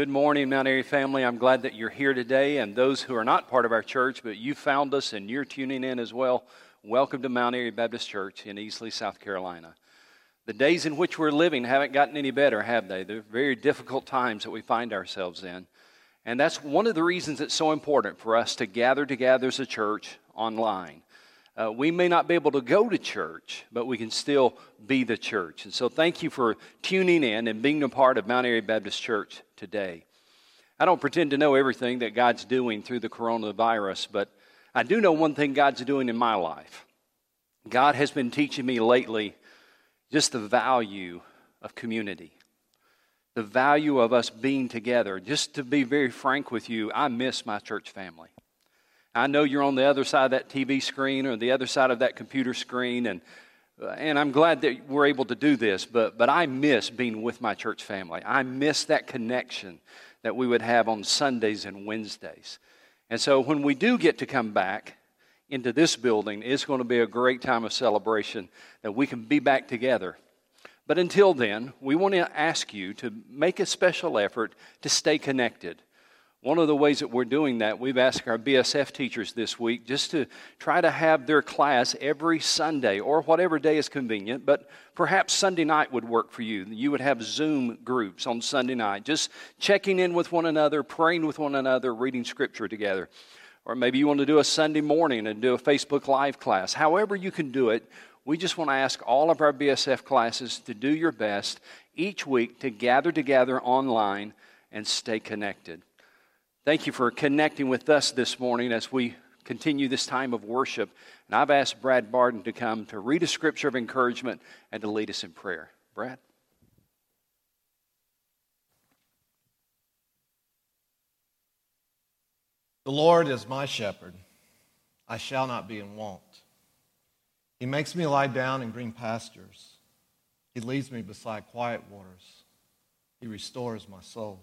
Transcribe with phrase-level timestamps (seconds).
[0.00, 1.22] Good morning, Mount Airy family.
[1.22, 4.22] I'm glad that you're here today, and those who are not part of our church,
[4.22, 6.44] but you found us and you're tuning in as well.
[6.82, 9.74] Welcome to Mount Airy Baptist Church in Easley, South Carolina.
[10.46, 13.04] The days in which we're living haven't gotten any better, have they?
[13.04, 15.66] They're very difficult times that we find ourselves in.
[16.24, 19.60] And that's one of the reasons it's so important for us to gather together as
[19.60, 21.02] a church online.
[21.60, 24.56] Uh, we may not be able to go to church, but we can still
[24.86, 25.64] be the church.
[25.64, 29.02] And so, thank you for tuning in and being a part of Mount Airy Baptist
[29.02, 30.04] Church today.
[30.78, 34.30] I don't pretend to know everything that God's doing through the coronavirus, but
[34.74, 36.86] I do know one thing God's doing in my life.
[37.68, 39.34] God has been teaching me lately
[40.10, 41.20] just the value
[41.60, 42.32] of community,
[43.34, 45.20] the value of us being together.
[45.20, 48.30] Just to be very frank with you, I miss my church family.
[49.14, 51.90] I know you're on the other side of that TV screen or the other side
[51.90, 53.20] of that computer screen, and,
[53.96, 57.40] and I'm glad that we're able to do this, but, but I miss being with
[57.40, 58.22] my church family.
[58.24, 59.80] I miss that connection
[60.22, 62.58] that we would have on Sundays and Wednesdays.
[63.08, 64.96] And so when we do get to come back
[65.48, 68.48] into this building, it's going to be a great time of celebration
[68.82, 70.16] that we can be back together.
[70.86, 75.18] But until then, we want to ask you to make a special effort to stay
[75.18, 75.82] connected.
[76.42, 79.86] One of the ways that we're doing that, we've asked our BSF teachers this week
[79.86, 80.24] just to
[80.58, 85.64] try to have their class every Sunday or whatever day is convenient, but perhaps Sunday
[85.64, 86.64] night would work for you.
[86.64, 91.26] You would have Zoom groups on Sunday night, just checking in with one another, praying
[91.26, 93.10] with one another, reading scripture together.
[93.66, 96.72] Or maybe you want to do a Sunday morning and do a Facebook Live class.
[96.72, 97.86] However, you can do it,
[98.24, 101.60] we just want to ask all of our BSF classes to do your best
[101.94, 104.32] each week to gather together online
[104.72, 105.82] and stay connected.
[106.66, 110.90] Thank you for connecting with us this morning as we continue this time of worship.
[111.26, 114.90] And I've asked Brad Barden to come to read a scripture of encouragement and to
[114.90, 115.70] lead us in prayer.
[115.94, 116.18] Brad?
[122.84, 124.12] The Lord is my shepherd.
[125.08, 126.20] I shall not be in want.
[127.58, 129.76] He makes me lie down in green pastures.
[130.52, 132.44] He leads me beside quiet waters.
[133.18, 134.42] He restores my soul.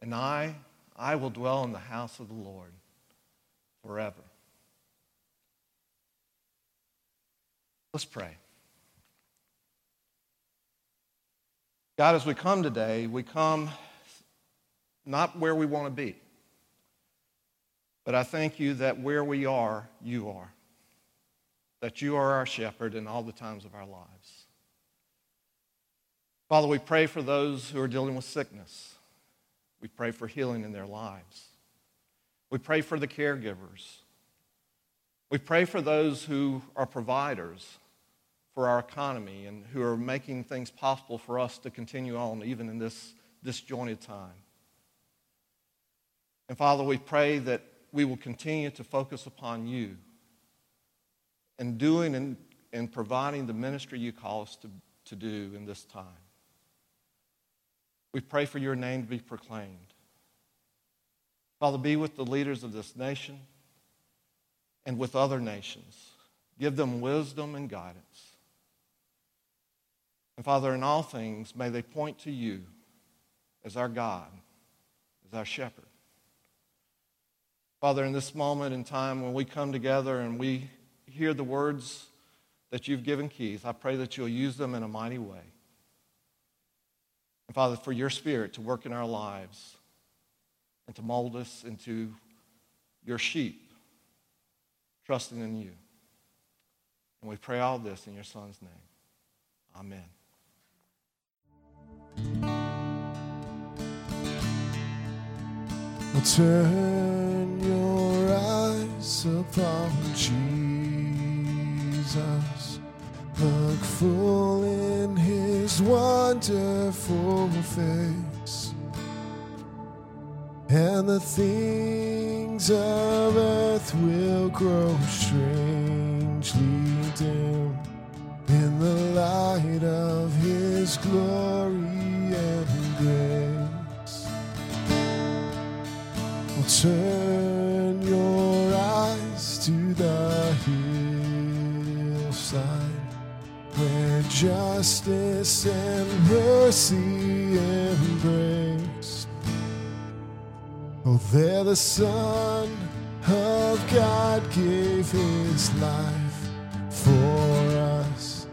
[0.00, 0.54] and I,
[0.96, 2.72] I will dwell in the house of the Lord
[3.84, 4.22] forever.
[7.92, 8.36] Let's pray.
[11.96, 13.70] God, as we come today, we come
[15.04, 16.16] not where we want to be,
[18.04, 20.52] but I thank you that where we are, you are.
[21.80, 24.46] That you are our shepherd in all the times of our lives.
[26.48, 28.97] Father, we pray for those who are dealing with sickness.
[29.80, 31.46] We pray for healing in their lives.
[32.50, 33.98] We pray for the caregivers.
[35.30, 37.78] We pray for those who are providers
[38.54, 42.68] for our economy and who are making things possible for us to continue on even
[42.68, 44.32] in this disjointed time.
[46.48, 47.62] And Father, we pray that
[47.92, 49.96] we will continue to focus upon you
[51.58, 52.36] and doing and,
[52.72, 54.70] and providing the ministry you call us to,
[55.04, 56.06] to do in this time.
[58.12, 59.94] We pray for your name to be proclaimed.
[61.60, 63.40] Father, be with the leaders of this nation
[64.86, 66.12] and with other nations.
[66.58, 68.32] Give them wisdom and guidance.
[70.36, 72.62] And Father, in all things, may they point to you
[73.64, 74.28] as our God,
[75.26, 75.84] as our shepherd.
[77.80, 80.70] Father, in this moment in time when we come together and we
[81.06, 82.06] hear the words
[82.70, 85.42] that you've given Keith, I pray that you'll use them in a mighty way.
[87.48, 89.76] And Father, for your spirit to work in our lives
[90.86, 92.14] and to mold us into
[93.04, 93.72] your sheep,
[95.06, 95.72] trusting in you.
[97.20, 98.70] And we pray all this in your Son's name.
[99.76, 100.04] Amen.
[106.34, 110.38] Turn your eyes upon Jesus.
[113.40, 115.16] Look full in
[115.68, 118.72] his wonderful face
[120.70, 126.62] and the things of earth will grow strangely
[127.16, 127.76] dim
[128.48, 131.74] in the light of his glory
[132.32, 132.66] and
[132.96, 134.26] grace.
[136.80, 137.27] Turn
[144.38, 149.26] justice and mercy embrace.
[151.04, 152.70] Oh, there the Son
[153.26, 156.40] of God gave his life
[156.88, 157.50] for
[158.04, 158.46] us,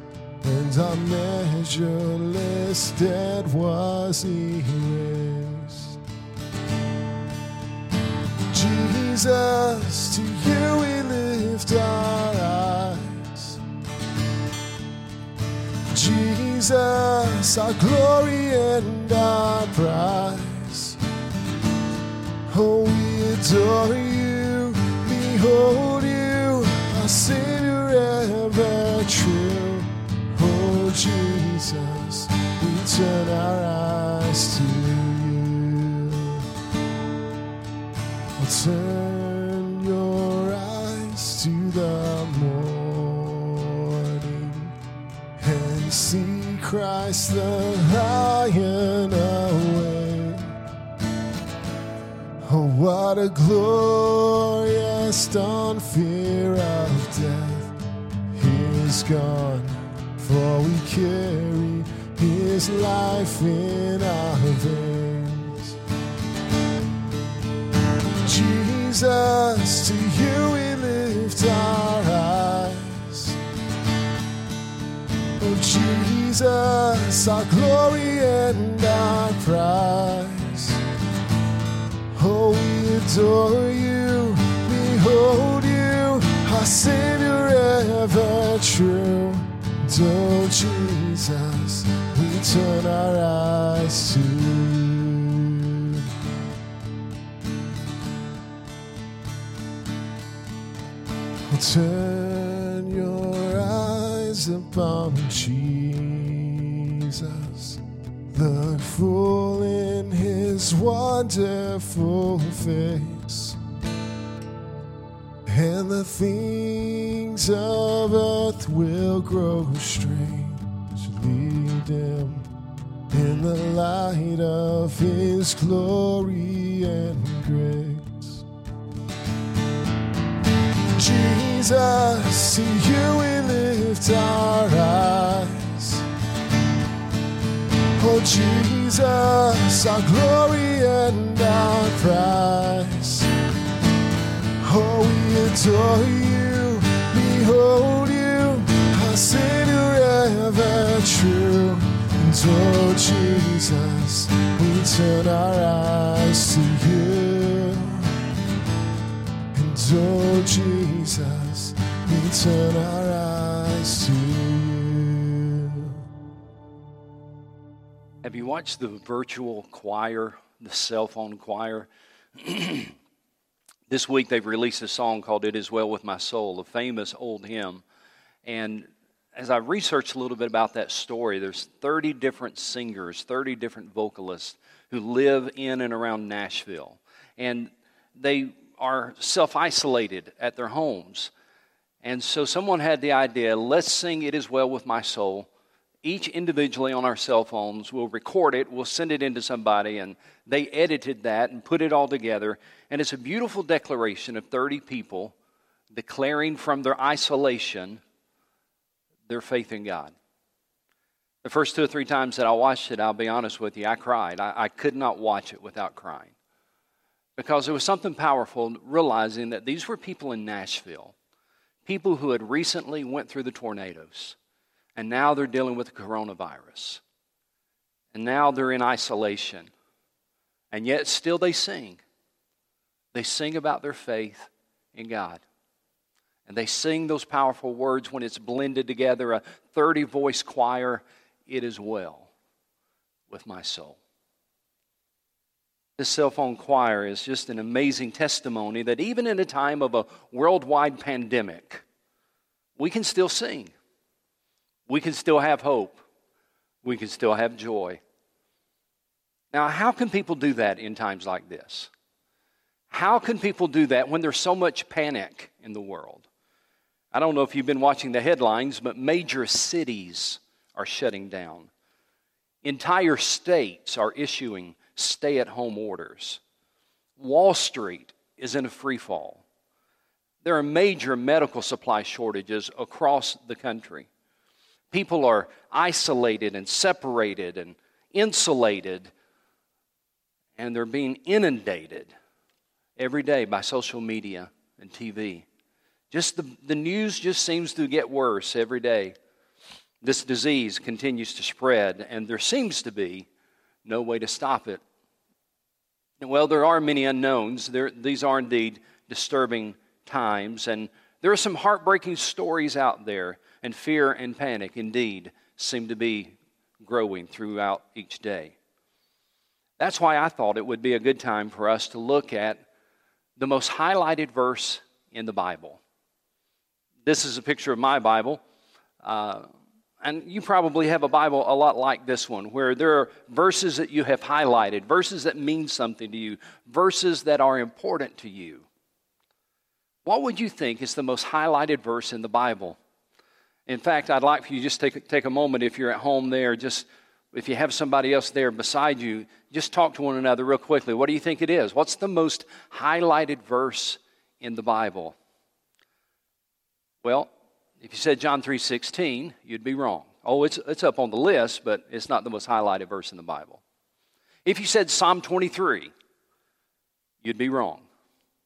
[0.44, 6.00] and our measureless debt was erased.
[8.54, 12.35] Jesus, to you we lift our
[15.96, 20.98] Jesus, our glory and our prize.
[22.54, 24.74] Oh, we adore you,
[25.08, 26.66] behold you,
[27.00, 27.88] our Savior
[28.44, 29.82] ever true.
[30.42, 32.28] Oh, Jesus,
[32.62, 34.75] we turn our eyes to you.
[47.06, 47.54] Christ the
[47.94, 50.36] Lion away.
[52.50, 56.90] Oh, what a glorious dawn, fear of
[57.22, 57.72] death
[58.42, 58.56] He
[58.88, 59.64] is gone,
[60.18, 61.84] for we carry
[62.18, 65.76] his life in our veins.
[68.26, 71.85] Jesus, to you we lift our
[76.38, 80.70] Jesus, our glory and our prize.
[82.20, 84.36] Oh, we adore you,
[84.68, 86.20] behold you,
[86.54, 87.48] our Savior
[88.04, 89.34] ever true.
[90.02, 91.86] Oh, Jesus,
[92.20, 96.02] we turn our eyes to you.
[101.54, 102.15] Oh, turn
[108.98, 113.58] full in his wonderful face.
[115.48, 120.32] And the things of earth will grow strangely
[121.86, 122.42] dim
[123.12, 128.44] in the light of his glory and grace.
[130.98, 135.55] Jesus, to you we lift our eyes.
[138.08, 143.24] Oh, Jesus, our glory and our prize.
[144.78, 146.80] Oh, we adore you,
[147.18, 148.62] behold you,
[149.08, 149.90] our Savior
[150.46, 151.76] ever true.
[152.20, 154.28] And oh, Jesus,
[154.60, 155.56] we turn our
[156.16, 157.74] eyes to you.
[159.56, 161.74] And oh, Jesus,
[162.08, 163.12] we turn our
[163.66, 164.55] eyes to you.
[168.26, 171.88] Have you watched the virtual choir, the cell phone choir?
[173.90, 177.14] this week they've released a song called It Is Well With My Soul, a famous
[177.16, 177.84] old hymn.
[178.44, 178.88] And
[179.38, 183.94] as I researched a little bit about that story, there's 30 different singers, 30 different
[183.94, 184.58] vocalists
[184.90, 186.98] who live in and around Nashville.
[187.38, 187.70] And
[188.20, 191.30] they are self isolated at their homes.
[192.02, 195.48] And so someone had the idea let's sing It Is Well With My Soul
[196.06, 197.92] each individually on our cell phones.
[197.92, 201.92] We'll record it, we'll send it into somebody, and they edited that and put it
[201.92, 202.60] all together.
[202.92, 205.34] And it's a beautiful declaration of 30 people
[205.94, 208.00] declaring from their isolation
[209.28, 210.14] their faith in God.
[211.42, 213.88] The first two or three times that I watched it, I'll be honest with you,
[213.88, 214.40] I cried.
[214.40, 216.32] I, I could not watch it without crying.
[217.36, 221.16] Because there was something powerful realizing that these were people in Nashville,
[221.86, 224.36] people who had recently went through the tornadoes
[224.96, 227.02] and now they're dealing with the coronavirus.
[228.14, 229.70] And now they're in isolation.
[230.72, 232.00] And yet still they sing.
[233.14, 234.50] They sing about their faith
[234.94, 235.40] in God.
[236.48, 239.42] And they sing those powerful words when it's blended together a
[239.74, 241.02] 30 voice choir.
[241.48, 242.30] It is well
[243.30, 243.98] with my soul.
[245.98, 249.96] This cell phone choir is just an amazing testimony that even in a time of
[249.96, 251.84] a worldwide pandemic,
[252.78, 253.70] we can still sing.
[254.88, 255.98] We can still have hope.
[256.84, 258.00] We can still have joy.
[259.54, 261.90] Now, how can people do that in times like this?
[262.88, 266.28] How can people do that when there's so much panic in the world?
[267.12, 270.40] I don't know if you've been watching the headlines, but major cities
[270.76, 271.70] are shutting down.
[272.64, 276.40] Entire states are issuing stay at home orders.
[277.18, 279.46] Wall Street is in a free fall.
[280.44, 284.08] There are major medical supply shortages across the country.
[284.96, 287.76] People are isolated and separated and
[288.14, 289.12] insulated,
[290.58, 292.06] and they're being inundated
[292.98, 294.50] every day by social media
[294.80, 295.44] and TV.
[296.12, 299.16] Just the, the news just seems to get worse every day.
[300.02, 303.28] This disease continues to spread, and there seems to be
[303.84, 304.80] no way to stop it.
[306.22, 307.68] Well, there are many unknowns.
[307.68, 309.76] There, these are indeed disturbing
[310.06, 310.88] times, and
[311.20, 316.38] there are some heartbreaking stories out there, and fear and panic indeed seem to be
[316.86, 318.56] growing throughout each day.
[319.80, 322.60] That's why I thought it would be a good time for us to look at
[323.40, 324.82] the most highlighted verse
[325.12, 325.82] in the Bible.
[327.06, 328.40] This is a picture of my Bible.
[329.04, 329.46] Uh,
[330.04, 333.78] and you probably have a Bible a lot like this one, where there are verses
[333.78, 338.30] that you have highlighted, verses that mean something to you, verses that are important to
[338.30, 338.60] you.
[340.04, 342.78] What would you think is the most highlighted verse in the Bible?
[343.68, 346.30] In fact, I'd like for you just take, take a moment if you're at home
[346.30, 346.86] there, just
[347.34, 350.94] if you have somebody else there beside you, just talk to one another real quickly.
[350.94, 351.74] What do you think it is?
[351.74, 353.98] What's the most highlighted verse
[354.40, 355.16] in the Bible?
[357.04, 357.30] Well,
[357.82, 360.04] if you said John 3:16, you'd be wrong.
[360.24, 363.18] Oh, it's, it's up on the list, but it's not the most highlighted verse in
[363.18, 363.62] the Bible.
[364.44, 365.92] If you said Psalm 23,
[367.22, 367.82] you'd be wrong.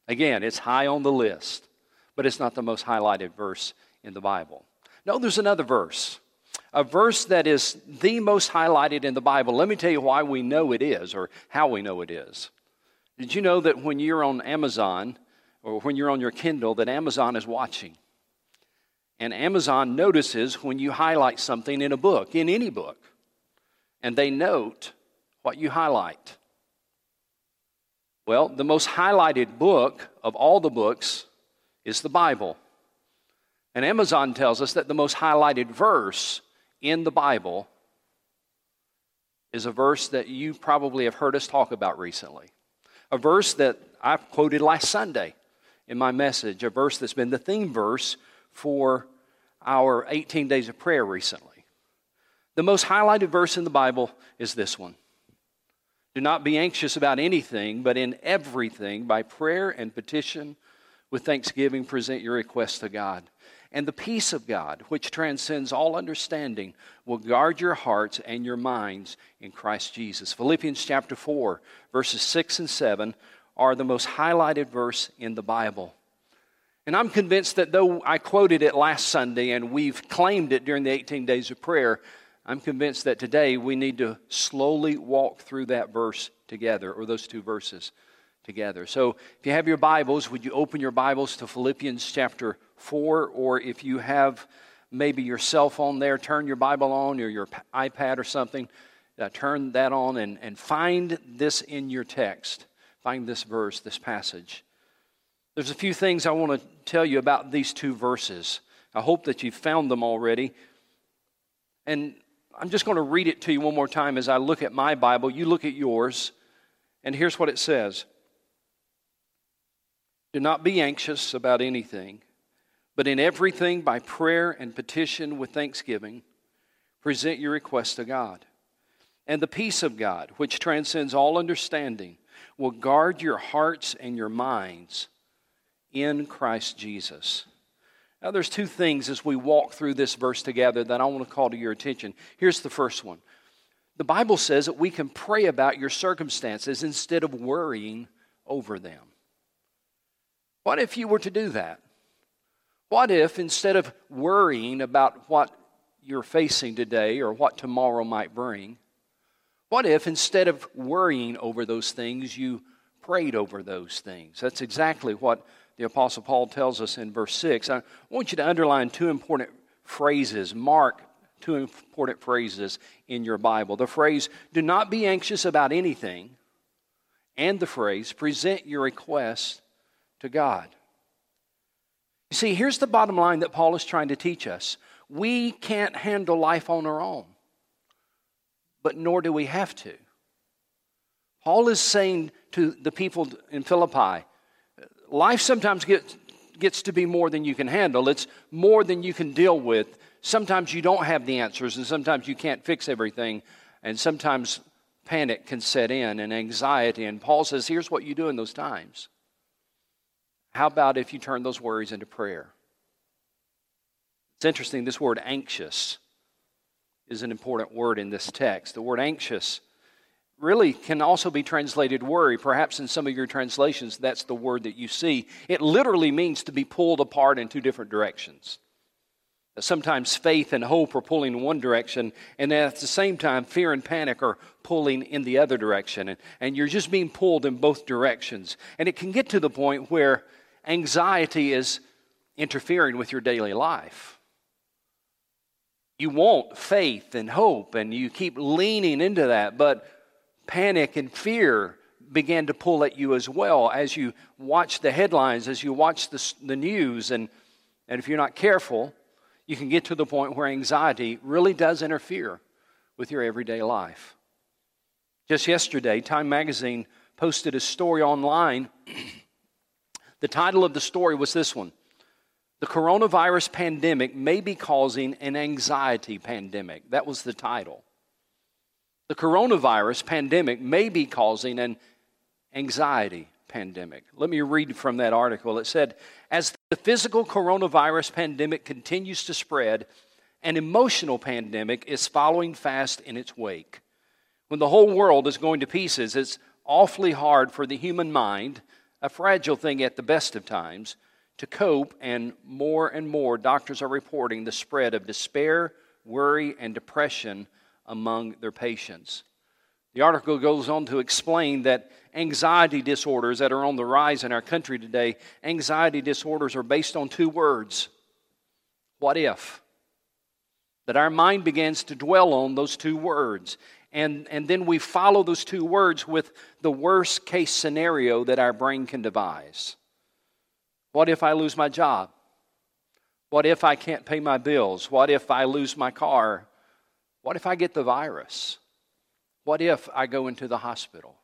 [0.08, 1.68] Again, it's high on the list,
[2.16, 3.74] but it's not the most highlighted verse
[4.04, 4.66] in the Bible.
[5.06, 6.20] No, there's another verse,
[6.74, 9.56] a verse that is the most highlighted in the Bible.
[9.56, 12.50] Let me tell you why we know it is, or how we know it is.
[13.18, 15.18] Did you know that when you're on Amazon,
[15.64, 17.98] or when you're on your Kindle, that Amazon is watching?
[19.20, 22.98] And Amazon notices when you highlight something in a book, in any book,
[24.02, 24.94] and they note
[25.42, 26.38] what you highlight.
[28.26, 31.26] Well, the most highlighted book of all the books
[31.84, 32.58] is the Bible.
[33.80, 36.42] And Amazon tells us that the most highlighted verse
[36.82, 37.70] in the Bible
[39.54, 42.48] is a verse that you probably have heard us talk about recently.
[43.10, 45.34] A verse that I quoted last Sunday
[45.88, 48.18] in my message, a verse that's been the theme verse
[48.52, 49.08] for
[49.66, 51.64] our 18 days of prayer recently.
[52.56, 54.96] The most highlighted verse in the Bible is this one
[56.16, 60.58] Do not be anxious about anything, but in everything, by prayer and petition,
[61.12, 63.24] with thanksgiving, present your requests to God.
[63.72, 66.74] And the peace of God, which transcends all understanding,
[67.06, 70.34] will guard your hearts and your minds in Christ Jesus.
[70.34, 71.62] Philippians chapter 4,
[71.92, 73.14] verses 6 and 7
[73.56, 75.94] are the most highlighted verse in the Bible.
[76.88, 80.84] And I'm convinced that though I quoted it last Sunday and we've claimed it during
[80.84, 82.00] the 18 days of prayer,
[82.48, 87.28] I'm convinced that today we need to slowly walk through that verse together, or those
[87.28, 87.92] two verses
[88.44, 88.88] together.
[88.88, 93.28] So if you have your Bibles, would you open your Bibles to Philippians chapter 4?
[93.28, 94.48] Or if you have
[94.92, 98.68] maybe your cell phone there, turn your Bible on or your iPad or something,
[99.20, 102.66] uh, turn that on and, and find this in your text.
[103.02, 104.64] Find this verse, this passage.
[105.56, 108.62] There's a few things I want to tell you about these two verses.
[108.94, 110.54] I hope that you've found them already.
[111.86, 112.16] And
[112.58, 114.74] I'm just going to read it to you one more time as I look at
[114.74, 115.30] my Bible.
[115.30, 116.32] You look at yours.
[117.04, 118.06] And here's what it says
[120.34, 122.22] Do not be anxious about anything,
[123.00, 126.22] but in everything, by prayer and petition with thanksgiving,
[127.02, 128.44] present your requests to God.
[129.26, 132.18] And the peace of God, which transcends all understanding,
[132.58, 135.08] will guard your hearts and your minds
[135.94, 137.46] in Christ Jesus.
[138.22, 141.34] Now, there's two things as we walk through this verse together that I want to
[141.34, 142.14] call to your attention.
[142.36, 143.20] Here's the first one
[143.96, 148.10] The Bible says that we can pray about your circumstances instead of worrying
[148.46, 149.04] over them.
[150.64, 151.80] What if you were to do that?
[152.90, 155.52] What if instead of worrying about what
[156.04, 158.78] you're facing today or what tomorrow might bring,
[159.70, 162.62] what if instead of worrying over those things, you
[163.02, 164.40] prayed over those things?
[164.40, 165.46] That's exactly what
[165.78, 167.70] the Apostle Paul tells us in verse 6.
[167.70, 169.50] I want you to underline two important
[169.84, 171.02] phrases, mark
[171.40, 173.76] two important phrases in your Bible.
[173.76, 176.32] The phrase, do not be anxious about anything,
[177.38, 179.62] and the phrase, present your request
[180.20, 180.68] to God.
[182.30, 184.78] You see, here's the bottom line that Paul is trying to teach us
[185.10, 187.26] we can't handle life on our own,
[188.84, 189.94] but nor do we have to.
[191.44, 194.26] Paul is saying to the people in Philippi,
[195.10, 196.16] life sometimes gets,
[196.60, 198.08] gets to be more than you can handle.
[198.10, 199.98] It's more than you can deal with.
[200.22, 203.42] Sometimes you don't have the answers, and sometimes you can't fix everything,
[203.82, 204.60] and sometimes
[205.06, 207.06] panic can set in and anxiety.
[207.06, 209.08] And Paul says, here's what you do in those times
[210.54, 212.50] How about if you turn those worries into prayer?
[214.38, 215.98] It's interesting, this word anxious
[217.10, 218.76] is an important word in this text.
[218.76, 219.62] The word anxious
[220.40, 222.38] really can also be translated worry.
[222.38, 225.28] Perhaps in some of your translations, that's the word that you see.
[225.48, 228.60] It literally means to be pulled apart in two different directions.
[229.60, 233.74] Sometimes faith and hope are pulling in one direction, and at the same time, fear
[233.74, 236.08] and panic are pulling in the other direction.
[236.08, 238.56] And, and you're just being pulled in both directions.
[238.78, 240.24] And it can get to the point where
[240.70, 241.80] anxiety is
[242.38, 244.20] interfering with your daily life.
[245.98, 249.86] You want faith and hope, and you keep leaning into that, but
[250.48, 251.76] panic and fear
[252.12, 256.10] began to pull at you as well as you watch the headlines, as you watch
[256.10, 257.12] the, the news.
[257.12, 257.28] And,
[257.88, 258.94] and if you're not careful,
[259.46, 262.40] you can get to the point where anxiety really does interfere
[262.98, 264.16] with your everyday life.
[265.28, 268.70] Just yesterday, Time Magazine posted a story online.
[270.22, 271.72] The title of the story was this one
[272.60, 276.90] the coronavirus pandemic may be causing an anxiety pandemic.
[276.92, 277.84] That was the title.
[279.08, 281.78] The coronavirus pandemic may be causing an
[282.54, 284.04] anxiety pandemic.
[284.16, 285.58] Let me read from that article.
[285.58, 285.96] It said,
[286.30, 289.88] As the physical coronavirus pandemic continues to spread,
[290.44, 293.80] an emotional pandemic is following fast in its wake.
[294.50, 298.62] When the whole world is going to pieces, it's awfully hard for the human mind,
[299.02, 300.96] a fragile thing at the best of times,
[301.38, 306.74] to cope, and more and more doctors are reporting the spread of despair, worry, and
[306.74, 307.48] depression
[307.86, 309.24] among their patients.
[309.94, 314.32] The article goes on to explain that anxiety disorders that are on the rise in
[314.32, 317.90] our country today, anxiety disorders are based on two words
[319.00, 319.62] what if?
[320.86, 323.58] That our mind begins to dwell on those two words.
[323.92, 326.32] And, and then we follow those two words with
[326.62, 329.76] the worst case scenario that our brain can devise.
[330.92, 332.12] What if I lose my job?
[333.30, 334.90] What if I can't pay my bills?
[334.90, 336.48] What if I lose my car?
[337.22, 338.58] What if I get the virus?
[339.44, 341.16] What if I go into the hospital?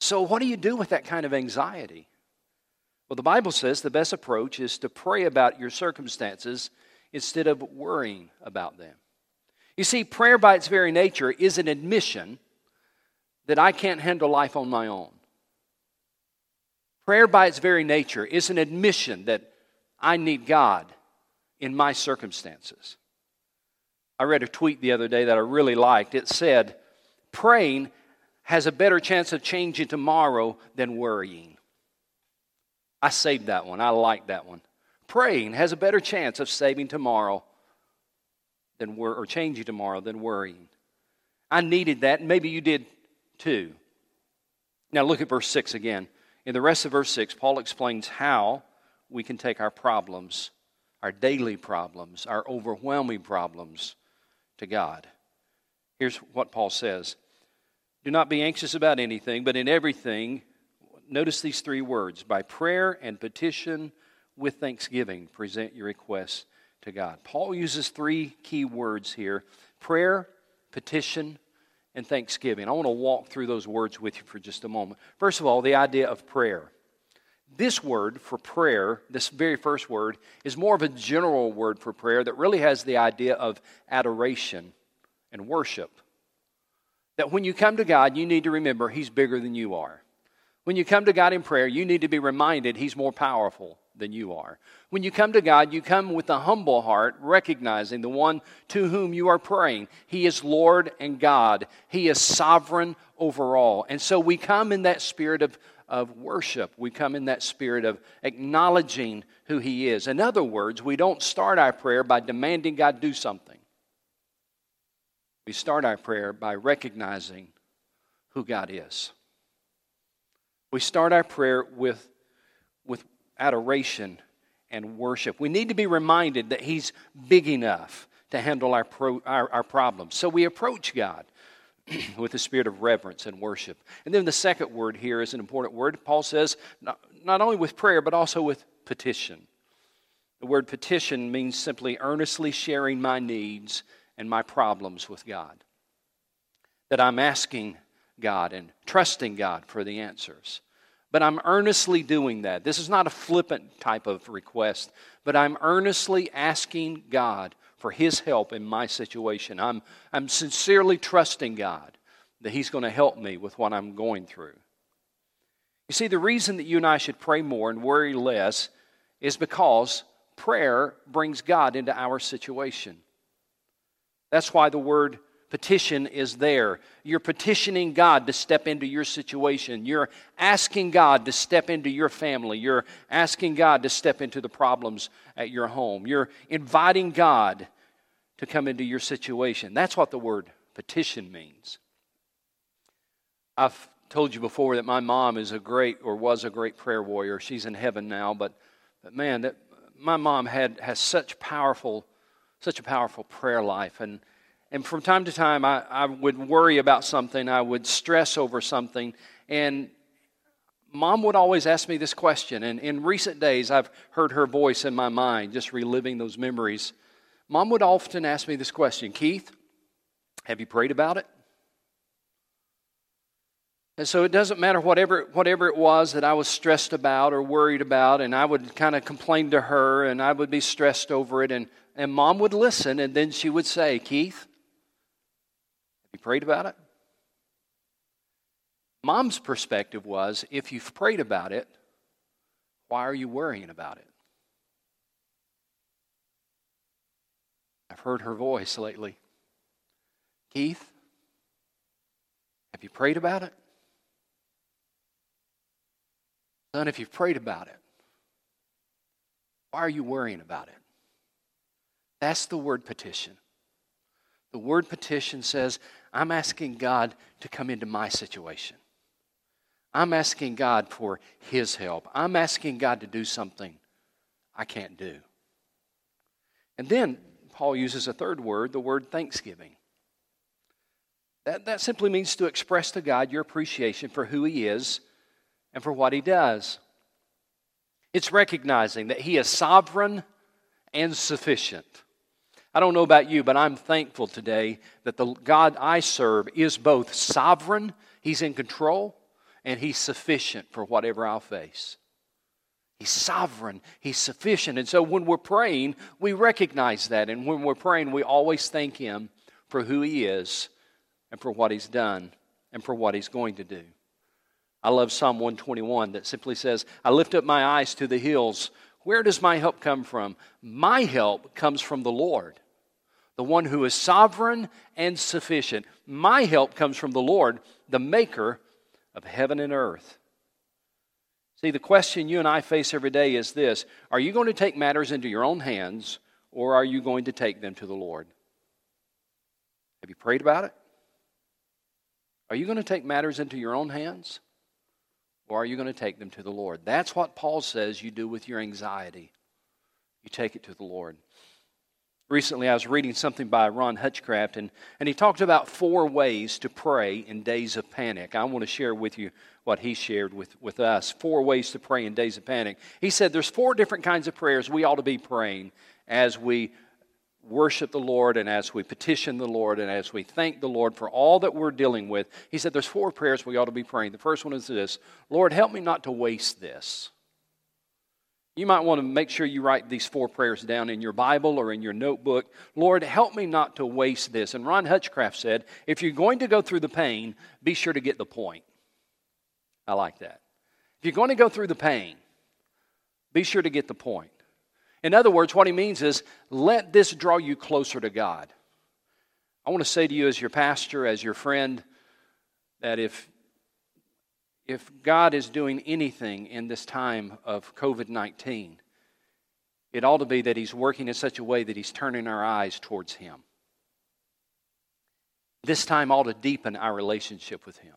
[0.00, 2.08] So, what do you do with that kind of anxiety?
[3.08, 6.70] Well, the Bible says the best approach is to pray about your circumstances
[7.12, 8.94] instead of worrying about them.
[9.76, 12.38] You see, prayer by its very nature is an admission
[13.46, 15.10] that I can't handle life on my own.
[17.04, 19.52] Prayer, by its very nature, is an admission that
[20.00, 20.86] I need God
[21.60, 22.96] in my circumstances.
[24.18, 26.14] I read a tweet the other day that I really liked.
[26.14, 26.76] It said,
[27.30, 27.90] Praying
[28.42, 31.58] has a better chance of changing tomorrow than worrying.
[33.02, 33.80] I saved that one.
[33.80, 34.62] I like that one.
[35.06, 37.44] Praying has a better chance of saving tomorrow
[38.78, 40.68] than wor- or change you tomorrow than worrying.
[41.50, 42.86] I needed that, maybe you did
[43.38, 43.72] too.
[44.92, 46.08] Now look at verse 6 again.
[46.44, 48.62] In the rest of verse 6, Paul explains how
[49.10, 50.50] we can take our problems,
[51.02, 53.96] our daily problems, our overwhelming problems,
[54.58, 55.06] to God.
[55.98, 57.16] Here's what Paul says
[58.04, 60.42] Do not be anxious about anything, but in everything,
[61.08, 63.92] notice these three words by prayer and petition
[64.36, 66.44] with thanksgiving, present your requests
[66.82, 67.18] to God.
[67.24, 69.44] Paul uses three key words here
[69.80, 70.28] prayer,
[70.72, 71.38] petition,
[71.94, 72.68] and thanksgiving.
[72.68, 75.00] I want to walk through those words with you for just a moment.
[75.18, 76.70] First of all, the idea of prayer.
[77.56, 81.92] This word for prayer, this very first word, is more of a general word for
[81.92, 84.72] prayer that really has the idea of adoration
[85.32, 85.90] and worship.
[87.16, 90.02] That when you come to God, you need to remember He's bigger than you are.
[90.64, 93.78] When you come to God in prayer, you need to be reminded He's more powerful
[93.98, 94.58] than you are.
[94.90, 98.88] When you come to God, you come with a humble heart, recognizing the one to
[98.88, 99.88] whom you are praying.
[100.06, 103.86] He is Lord and God, He is sovereign over all.
[103.88, 106.72] And so we come in that spirit of, of worship.
[106.76, 110.06] We come in that spirit of acknowledging who He is.
[110.06, 113.58] In other words, we don't start our prayer by demanding God do something.
[115.46, 117.48] We start our prayer by recognizing
[118.30, 119.12] who God is.
[120.72, 122.06] We start our prayer with,
[122.84, 123.04] with
[123.38, 124.20] adoration
[124.70, 125.38] and worship.
[125.38, 126.92] We need to be reminded that He's
[127.28, 130.14] big enough to handle our, pro, our, our problems.
[130.14, 131.24] So we approach God
[132.18, 133.78] with a spirit of reverence and worship.
[134.04, 135.98] And then the second word here is an important word.
[136.04, 139.46] Paul says, not, not only with prayer, but also with petition.
[140.40, 143.82] The word petition means simply earnestly sharing my needs
[144.18, 145.62] and my problems with God.
[146.90, 147.76] That I'm asking
[148.20, 150.60] God and trusting God for the answers.
[151.12, 152.64] But I'm earnestly doing that.
[152.64, 154.90] This is not a flippant type of request,
[155.24, 159.60] but I'm earnestly asking God for His help in my situation.
[159.60, 161.96] I'm, I'm sincerely trusting God
[162.40, 164.56] that He's going to help me with what I'm going through.
[165.88, 168.68] You see, the reason that you and I should pray more and worry less
[169.20, 170.02] is because
[170.34, 172.98] prayer brings God into our situation.
[174.30, 175.18] That's why the word
[175.56, 176.80] petition is there.
[177.02, 179.86] You're petitioning God to step into your situation.
[179.86, 182.58] You're asking God to step into your family.
[182.58, 186.06] You're asking God to step into the problems at your home.
[186.06, 187.66] You're inviting God
[188.36, 189.72] to come into your situation.
[189.72, 191.78] That's what the word petition means.
[193.56, 197.02] I've told you before that my mom is a great or was a great prayer
[197.02, 197.40] warrior.
[197.40, 198.52] She's in heaven now, but,
[199.02, 199.56] but man, that
[199.98, 202.04] my mom had has such powerful,
[202.60, 204.02] such a powerful prayer life.
[204.02, 204.20] And
[204.70, 208.60] and from time to time I, I would worry about something, I would stress over
[208.60, 209.14] something,
[209.48, 209.90] and
[210.92, 212.62] mom would always ask me this question.
[212.62, 216.92] And in recent days I've heard her voice in my mind, just reliving those memories.
[217.48, 219.50] Mom would often ask me this question Keith,
[220.44, 221.26] have you prayed about it?
[223.98, 227.42] And so it doesn't matter whatever, whatever it was that I was stressed about or
[227.42, 231.10] worried about, and I would kind of complain to her and I would be stressed
[231.10, 231.50] over it.
[231.50, 234.46] And, and mom would listen, and then she would say, Keith,
[236.18, 236.76] prayed about it?
[239.02, 241.68] Mom's perspective was if you've prayed about it,
[242.88, 244.08] why are you worrying about it?
[247.90, 249.16] I've heard her voice lately.
[250.52, 250.84] Keith,
[252.74, 253.52] have you prayed about it?
[256.74, 257.78] Son, if you've prayed about it,
[259.70, 260.74] why are you worrying about it?
[262.20, 263.36] That's the word petition.
[264.52, 265.78] The word petition says,
[266.12, 268.76] I'm asking God to come into my situation.
[269.92, 272.08] I'm asking God for His help.
[272.14, 273.78] I'm asking God to do something
[274.54, 275.16] I can't do.
[276.78, 277.18] And then
[277.52, 279.76] Paul uses a third word, the word thanksgiving.
[281.44, 285.00] That, that simply means to express to God your appreciation for who He is
[285.76, 286.78] and for what he does.
[288.14, 290.24] It's recognizing that he is sovereign
[290.94, 292.02] and sufficient.
[292.76, 296.76] I don't know about you, but I'm thankful today that the God I serve is
[296.76, 299.16] both sovereign, he's in control,
[299.64, 301.96] and he's sufficient for whatever I'll face.
[302.98, 304.78] He's sovereign, he's sufficient.
[304.78, 307.30] And so when we're praying, we recognize that.
[307.30, 309.30] And when we're praying, we always thank him
[309.68, 310.68] for who he is
[311.32, 312.30] and for what he's done
[312.74, 313.84] and for what he's going to do.
[314.82, 318.70] I love Psalm 121 that simply says, I lift up my eyes to the hills.
[319.04, 320.36] Where does my help come from?
[320.60, 322.60] My help comes from the Lord,
[323.36, 325.86] the one who is sovereign and sufficient.
[326.06, 328.60] My help comes from the Lord, the maker
[329.14, 330.18] of heaven and earth.
[331.60, 334.52] See, the question you and I face every day is this Are you going to
[334.52, 336.18] take matters into your own hands,
[336.52, 338.26] or are you going to take them to the Lord?
[340.02, 340.72] Have you prayed about it?
[342.50, 344.40] Are you going to take matters into your own hands?
[345.48, 346.80] Or are you going to take them to the Lord?
[346.84, 349.32] That's what Paul says you do with your anxiety.
[350.22, 351.16] You take it to the Lord.
[352.28, 356.58] Recently, I was reading something by Ron Hutchcraft, and, and he talked about four ways
[356.58, 358.34] to pray in days of panic.
[358.34, 359.30] I want to share with you
[359.62, 361.12] what he shared with, with us.
[361.12, 362.78] Four ways to pray in days of panic.
[363.00, 365.70] He said there's four different kinds of prayers we ought to be praying
[366.08, 366.72] as we
[367.44, 370.96] worship the Lord and as we petition the Lord and as we thank the Lord
[370.96, 373.84] for all that we're dealing with, he said there's four prayers we ought to be
[373.84, 374.10] praying.
[374.10, 374.98] The first one is this
[375.30, 377.10] Lord, help me not to waste this.
[378.56, 381.58] You might want to make sure you write these four prayers down in your Bible
[381.58, 382.46] or in your notebook.
[382.74, 384.54] Lord, help me not to waste this.
[384.54, 388.00] And Ron Hutchcraft said, if you're going to go through the pain, be sure to
[388.00, 388.64] get the point.
[389.86, 390.40] I like that.
[390.98, 392.16] If you're going to go through the pain,
[393.34, 394.30] be sure to get the point.
[395.04, 398.48] In other words, what he means is let this draw you closer to God.
[399.66, 401.84] I want to say to you, as your pastor, as your friend,
[402.80, 403.28] that if,
[404.68, 408.80] if God is doing anything in this time of COVID 19,
[409.92, 412.44] it ought to be that He's working in such a way that He's turning our
[412.44, 413.36] eyes towards Him.
[415.62, 417.94] This time ought to deepen our relationship with Him.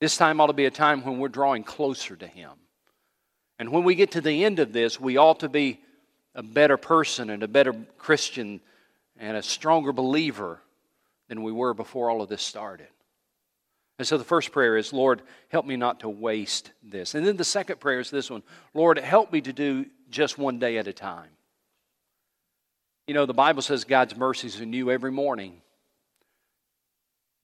[0.00, 2.50] This time ought to be a time when we're drawing closer to Him.
[3.58, 5.80] And when we get to the end of this, we ought to be
[6.34, 8.60] a better person and a better Christian
[9.18, 10.60] and a stronger believer
[11.28, 12.88] than we were before all of this started.
[14.02, 17.14] And so the first prayer is, Lord, help me not to waste this.
[17.14, 18.42] And then the second prayer is this one
[18.74, 21.30] Lord, help me to do just one day at a time.
[23.06, 25.62] You know, the Bible says God's mercies are new every morning.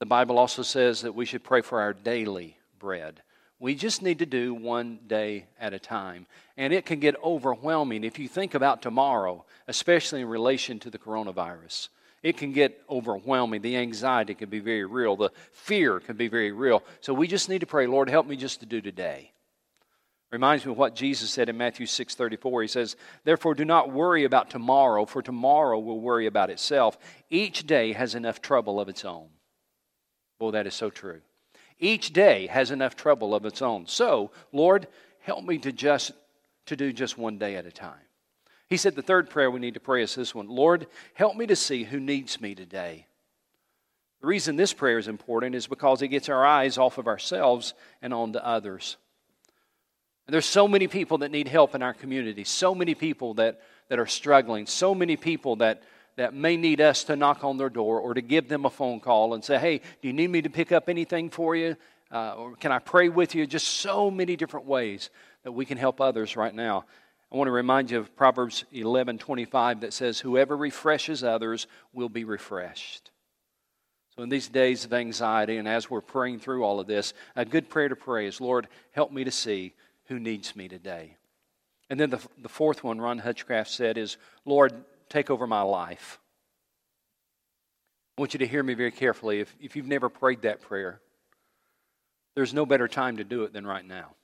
[0.00, 3.22] The Bible also says that we should pray for our daily bread.
[3.60, 6.26] We just need to do one day at a time.
[6.56, 10.98] And it can get overwhelming if you think about tomorrow, especially in relation to the
[10.98, 11.88] coronavirus.
[12.22, 13.62] It can get overwhelming.
[13.62, 15.16] The anxiety can be very real.
[15.16, 16.82] The fear can be very real.
[17.00, 19.32] So we just need to pray, Lord, help me just to do today.
[20.30, 22.60] Reminds me of what Jesus said in Matthew 6:34.
[22.60, 26.98] He says, "Therefore do not worry about tomorrow, for tomorrow will worry about itself.
[27.30, 29.30] Each day has enough trouble of its own."
[30.38, 31.22] Boy, that is so true.
[31.78, 33.86] Each day has enough trouble of its own.
[33.86, 34.88] So, Lord,
[35.20, 36.12] help me to just
[36.66, 38.07] to do just one day at a time.
[38.68, 41.46] He said the third prayer we need to pray is this one Lord, help me
[41.46, 43.06] to see who needs me today.
[44.20, 47.74] The reason this prayer is important is because it gets our eyes off of ourselves
[48.02, 48.96] and onto others.
[50.26, 53.60] And there's so many people that need help in our community, so many people that,
[53.88, 55.82] that are struggling, so many people that,
[56.16, 59.00] that may need us to knock on their door or to give them a phone
[59.00, 61.76] call and say, hey, do you need me to pick up anything for you?
[62.12, 63.46] Uh, or can I pray with you?
[63.46, 65.10] Just so many different ways
[65.44, 66.84] that we can help others right now.
[67.30, 72.08] I want to remind you of Proverbs 11 25 that says, Whoever refreshes others will
[72.08, 73.10] be refreshed.
[74.16, 77.44] So, in these days of anxiety, and as we're praying through all of this, a
[77.44, 79.74] good prayer to pray is, Lord, help me to see
[80.06, 81.16] who needs me today.
[81.90, 84.72] And then the, the fourth one, Ron Hutchcraft said, is, Lord,
[85.08, 86.18] take over my life.
[88.16, 89.40] I want you to hear me very carefully.
[89.40, 91.00] If, if you've never prayed that prayer,
[92.34, 94.14] there's no better time to do it than right now.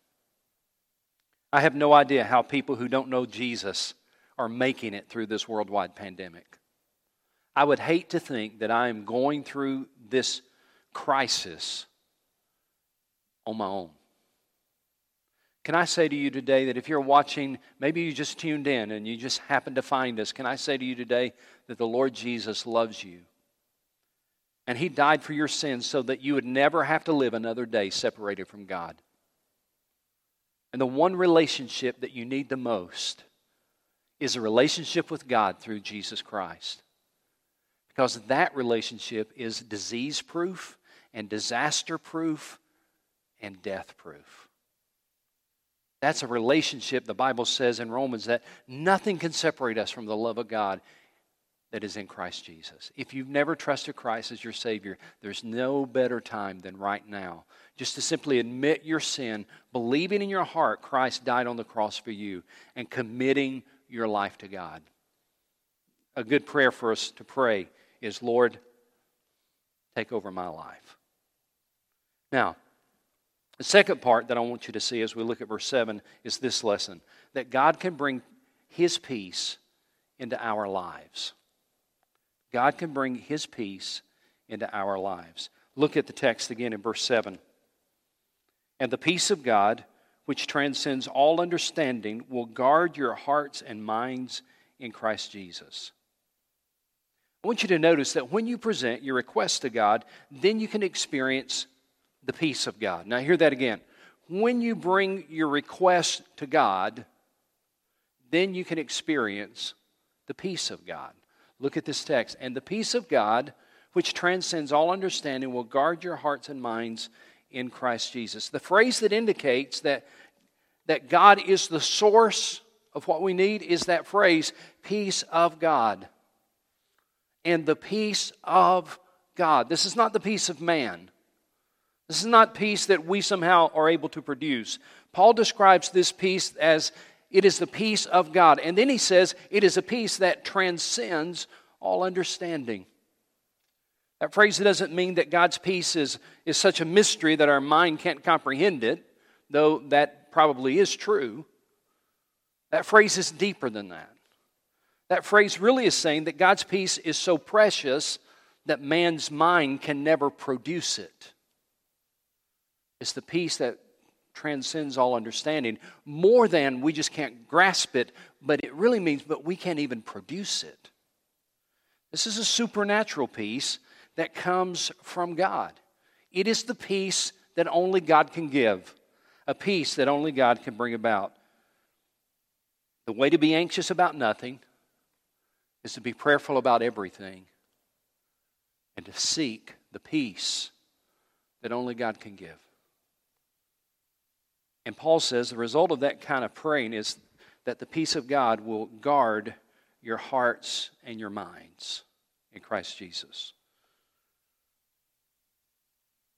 [1.54, 3.94] I have no idea how people who don't know Jesus
[4.36, 6.58] are making it through this worldwide pandemic.
[7.54, 10.42] I would hate to think that I am going through this
[10.92, 11.86] crisis
[13.46, 13.90] on my own.
[15.62, 18.90] Can I say to you today that if you're watching, maybe you just tuned in
[18.90, 21.34] and you just happened to find us, can I say to you today
[21.68, 23.20] that the Lord Jesus loves you?
[24.66, 27.64] And He died for your sins so that you would never have to live another
[27.64, 28.96] day separated from God.
[30.74, 33.22] And the one relationship that you need the most
[34.18, 36.82] is a relationship with God through Jesus Christ.
[37.86, 40.76] Because that relationship is disease proof
[41.12, 42.58] and disaster proof
[43.40, 44.48] and death proof.
[46.02, 50.16] That's a relationship, the Bible says in Romans, that nothing can separate us from the
[50.16, 50.80] love of God
[51.74, 52.92] that is in Christ Jesus.
[52.96, 57.46] If you've never trusted Christ as your Savior, there's no better time than right now
[57.76, 61.98] just to simply admit your sin, believing in your heart Christ died on the cross
[61.98, 62.44] for you,
[62.76, 64.82] and committing your life to God.
[66.14, 67.68] A good prayer for us to pray
[68.00, 68.56] is Lord,
[69.96, 70.96] take over my life.
[72.30, 72.54] Now,
[73.58, 76.02] the second part that I want you to see as we look at verse 7
[76.22, 77.00] is this lesson
[77.32, 78.22] that God can bring
[78.68, 79.58] His peace
[80.20, 81.32] into our lives.
[82.54, 84.00] God can bring His peace
[84.48, 85.50] into our lives.
[85.74, 87.40] Look at the text again in verse 7.
[88.78, 89.82] And the peace of God,
[90.26, 94.42] which transcends all understanding, will guard your hearts and minds
[94.78, 95.90] in Christ Jesus.
[97.42, 100.68] I want you to notice that when you present your request to God, then you
[100.68, 101.66] can experience
[102.24, 103.08] the peace of God.
[103.08, 103.80] Now, hear that again.
[104.28, 107.04] When you bring your request to God,
[108.30, 109.74] then you can experience
[110.28, 111.14] the peace of God.
[111.64, 112.36] Look at this text.
[112.40, 113.54] And the peace of God,
[113.94, 117.08] which transcends all understanding, will guard your hearts and minds
[117.50, 118.50] in Christ Jesus.
[118.50, 120.06] The phrase that indicates that,
[120.88, 122.60] that God is the source
[122.92, 126.06] of what we need is that phrase, peace of God.
[127.46, 128.98] And the peace of
[129.34, 129.70] God.
[129.70, 131.10] This is not the peace of man.
[132.08, 134.78] This is not peace that we somehow are able to produce.
[135.12, 136.92] Paul describes this peace as
[137.34, 138.60] it is the peace of God.
[138.60, 141.48] And then he says it is a peace that transcends
[141.80, 142.86] all understanding.
[144.20, 147.98] That phrase doesn't mean that God's peace is, is such a mystery that our mind
[147.98, 149.04] can't comprehend it,
[149.50, 151.44] though that probably is true.
[152.70, 154.14] That phrase is deeper than that.
[155.08, 158.20] That phrase really is saying that God's peace is so precious
[158.66, 161.32] that man's mind can never produce it.
[163.00, 163.80] It's the peace that
[164.34, 169.44] transcends all understanding, more than we just can't grasp it, but it really means, but
[169.44, 170.90] we can't even produce it.
[172.10, 173.78] This is a supernatural peace
[174.16, 175.72] that comes from God.
[176.30, 178.94] It is the peace that only God can give,
[179.46, 181.32] a peace that only God can bring about.
[183.06, 184.60] The way to be anxious about nothing
[185.84, 187.46] is to be prayerful about everything
[188.96, 190.70] and to seek the peace
[191.62, 192.58] that only God can give.
[194.86, 197.16] And Paul says the result of that kind of praying is
[197.64, 199.54] that the peace of God will guard
[200.02, 202.04] your hearts and your minds
[202.52, 203.54] in Christ Jesus.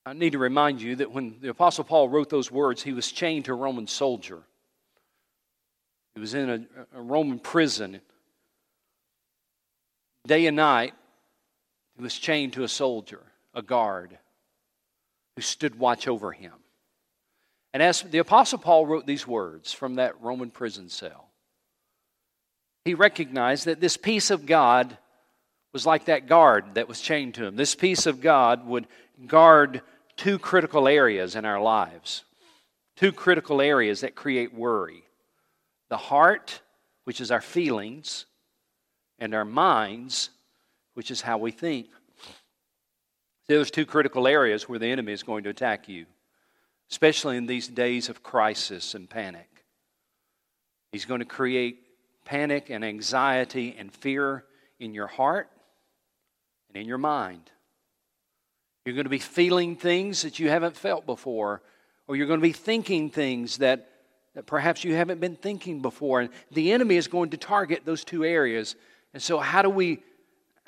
[0.04, 3.10] I need to remind you that when the Apostle Paul wrote those words, he was
[3.10, 4.42] chained to a Roman soldier.
[6.14, 8.00] He was in a, a Roman prison.
[10.24, 10.94] Day and night,
[11.96, 13.20] He was chained to a soldier,
[13.52, 14.16] a guard,
[15.34, 16.52] who stood watch over him.
[17.76, 21.28] And as the Apostle Paul wrote these words from that Roman prison cell,
[22.86, 24.96] he recognized that this peace of God
[25.74, 27.54] was like that guard that was chained to him.
[27.54, 28.86] This peace of God would
[29.26, 29.82] guard
[30.16, 32.24] two critical areas in our lives,
[32.96, 35.04] two critical areas that create worry
[35.90, 36.62] the heart,
[37.04, 38.24] which is our feelings,
[39.18, 40.30] and our minds,
[40.94, 41.88] which is how we think.
[43.48, 46.06] There's two critical areas where the enemy is going to attack you
[46.90, 49.64] especially in these days of crisis and panic.
[50.92, 51.78] He's going to create
[52.24, 54.44] panic and anxiety and fear
[54.78, 55.48] in your heart
[56.68, 57.50] and in your mind.
[58.84, 61.60] You're going to be feeling things that you haven't felt before,
[62.06, 63.88] or you're going to be thinking things that,
[64.34, 66.20] that perhaps you haven't been thinking before.
[66.20, 68.76] And the enemy is going to target those two areas.
[69.12, 69.98] And so, how do we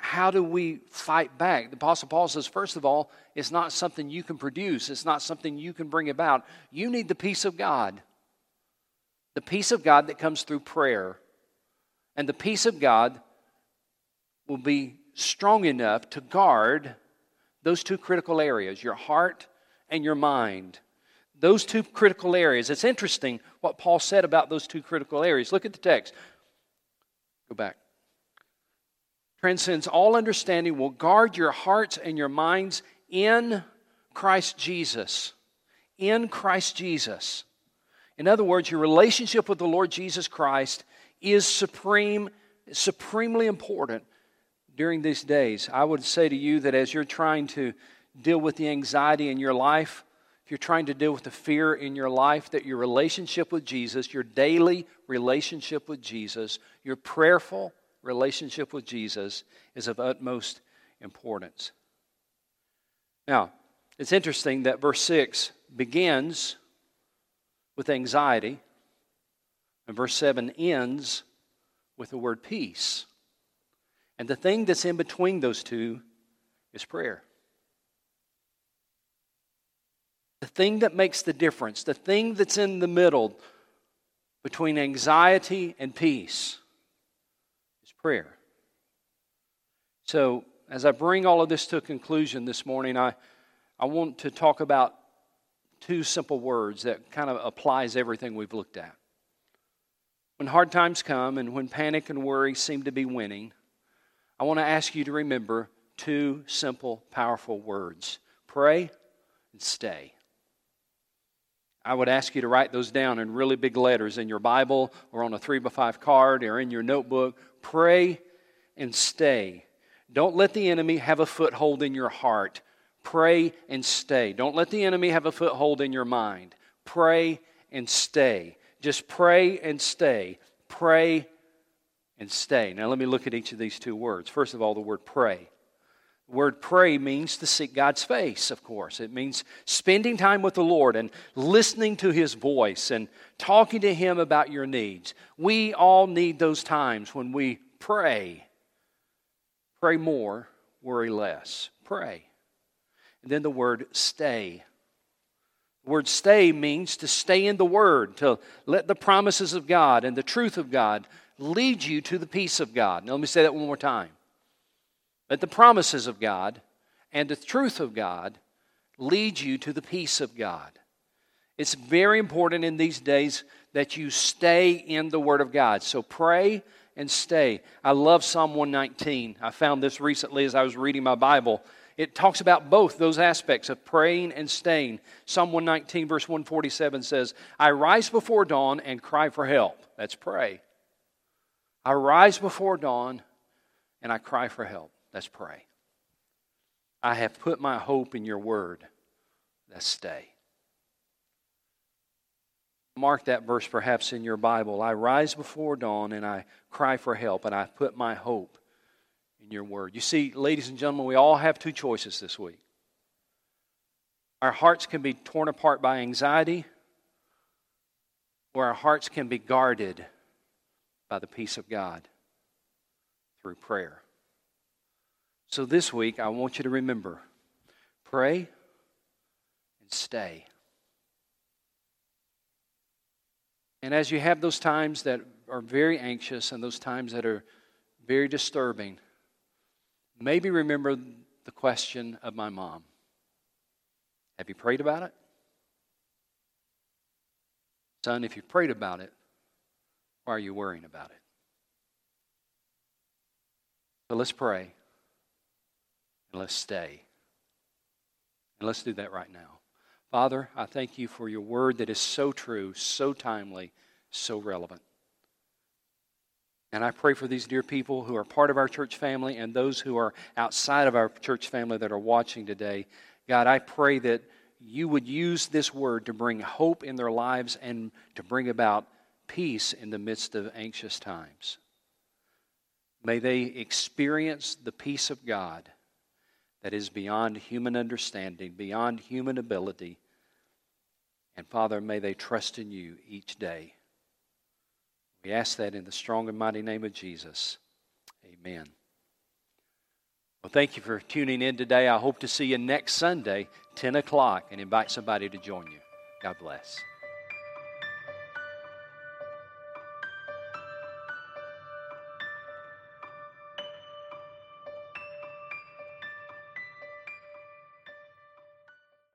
[0.01, 1.69] how do we fight back?
[1.69, 5.21] The Apostle Paul says, first of all, it's not something you can produce, it's not
[5.21, 6.45] something you can bring about.
[6.71, 8.01] You need the peace of God.
[9.35, 11.19] The peace of God that comes through prayer.
[12.15, 13.19] And the peace of God
[14.47, 16.95] will be strong enough to guard
[17.63, 19.47] those two critical areas your heart
[19.89, 20.79] and your mind.
[21.37, 22.69] Those two critical areas.
[22.69, 25.51] It's interesting what Paul said about those two critical areas.
[25.51, 26.13] Look at the text.
[27.49, 27.75] Go back
[29.41, 33.63] transcends all understanding, will guard your hearts and your minds in
[34.13, 35.33] Christ Jesus.
[35.97, 37.43] In Christ Jesus.
[38.17, 40.83] In other words, your relationship with the Lord Jesus Christ
[41.21, 42.29] is supreme,
[42.71, 44.03] supremely important
[44.75, 45.69] during these days.
[45.71, 47.73] I would say to you that as you're trying to
[48.21, 50.03] deal with the anxiety in your life,
[50.43, 53.63] if you're trying to deal with the fear in your life, that your relationship with
[53.63, 59.43] Jesus, your daily relationship with Jesus, your prayerful, relationship with Jesus
[59.75, 60.61] is of utmost
[61.01, 61.71] importance.
[63.27, 63.51] Now,
[63.97, 66.55] it's interesting that verse 6 begins
[67.75, 68.59] with anxiety,
[69.87, 71.23] and verse 7 ends
[71.97, 73.05] with the word peace.
[74.17, 76.01] And the thing that's in between those two
[76.73, 77.23] is prayer.
[80.41, 83.37] The thing that makes the difference, the thing that's in the middle
[84.43, 86.57] between anxiety and peace,
[88.01, 88.35] prayer.
[90.05, 93.13] So, as I bring all of this to a conclusion this morning, I,
[93.79, 94.93] I want to talk about
[95.81, 98.95] two simple words that kind of applies everything we've looked at.
[100.37, 103.51] When hard times come and when panic and worry seem to be winning,
[104.39, 108.89] I want to ask you to remember two simple, powerful words pray
[109.51, 110.13] and stay.
[111.85, 114.93] I would ask you to write those down in really big letters in your Bible
[115.11, 117.37] or on a three by five card or in your notebook.
[117.61, 118.19] Pray
[118.77, 119.65] and stay.
[120.11, 122.61] Don't let the enemy have a foothold in your heart.
[123.03, 124.33] Pray and stay.
[124.33, 126.55] Don't let the enemy have a foothold in your mind.
[126.85, 127.39] Pray
[127.71, 128.57] and stay.
[128.81, 130.39] Just pray and stay.
[130.67, 131.27] Pray
[132.17, 132.73] and stay.
[132.73, 134.29] Now, let me look at each of these two words.
[134.29, 135.49] First of all, the word pray.
[136.29, 138.99] The word pray means to seek God's face, of course.
[138.99, 143.07] It means spending time with the Lord and listening to His voice and
[143.39, 145.15] talking to Him about your needs.
[145.37, 148.45] We all need those times when we pray.
[149.81, 150.47] Pray more,
[150.83, 151.71] worry less.
[151.83, 152.25] Pray.
[153.23, 154.63] And then the word stay.
[155.83, 158.37] The word stay means to stay in the Word, to
[158.67, 161.07] let the promises of God and the truth of God
[161.39, 163.03] lead you to the peace of God.
[163.03, 164.09] Now, let me say that one more time.
[165.29, 166.61] Let the promises of God
[167.11, 168.37] and the truth of God
[168.97, 170.71] lead you to the peace of God.
[171.57, 175.83] It's very important in these days that you stay in the Word of God.
[175.83, 176.63] So pray
[176.95, 177.61] and stay.
[177.83, 179.37] I love Psalm 119.
[179.41, 181.61] I found this recently as I was reading my Bible.
[181.97, 185.01] It talks about both those aspects of praying and staying.
[185.25, 189.77] Psalm 119, verse 147 says, I rise before dawn and cry for help.
[189.97, 190.61] That's pray.
[191.83, 193.21] I rise before dawn
[194.01, 194.91] and I cry for help.
[195.13, 195.65] Let's pray.
[197.01, 198.85] I have put my hope in your word.
[199.71, 200.25] Let's stay.
[202.95, 204.81] Mark that verse perhaps in your Bible.
[204.81, 208.57] I rise before dawn and I cry for help, and I put my hope
[209.41, 209.95] in your word.
[209.95, 212.59] You see, ladies and gentlemen, we all have two choices this week.
[214.41, 216.65] Our hearts can be torn apart by anxiety,
[218.53, 220.05] or our hearts can be guarded
[221.09, 222.07] by the peace of God
[223.41, 224.01] through prayer.
[225.49, 227.19] So this week, I want you to remember
[228.05, 228.37] pray
[229.81, 230.45] and stay.
[233.81, 237.43] And as you have those times that are very anxious and those times that are
[238.05, 238.99] very disturbing,
[240.19, 240.95] maybe remember
[241.45, 242.83] the question of my mom
[244.37, 245.13] Have you prayed about it?
[248.05, 249.11] Son, if you prayed about it,
[250.25, 251.17] why are you worrying about it?
[254.09, 254.73] So let's pray
[256.31, 257.03] and let's stay.
[258.59, 259.59] And let's do that right now.
[260.11, 263.71] Father, I thank you for your word that is so true, so timely,
[264.09, 264.81] so relevant.
[266.71, 269.53] And I pray for these dear people who are part of our church family and
[269.53, 272.85] those who are outside of our church family that are watching today.
[273.27, 274.23] God, I pray that
[274.59, 278.87] you would use this word to bring hope in their lives and to bring about
[279.27, 281.57] peace in the midst of anxious times.
[283.03, 285.69] May they experience the peace of God
[286.63, 289.97] that is beyond human understanding, beyond human ability.
[291.37, 293.73] And Father, may they trust in you each day.
[295.23, 297.57] We ask that in the strong and mighty name of Jesus.
[298.25, 298.65] Amen.
[300.43, 301.89] Well, thank you for tuning in today.
[301.89, 305.79] I hope to see you next Sunday, 10 o'clock, and invite somebody to join you.
[306.21, 306.79] God bless.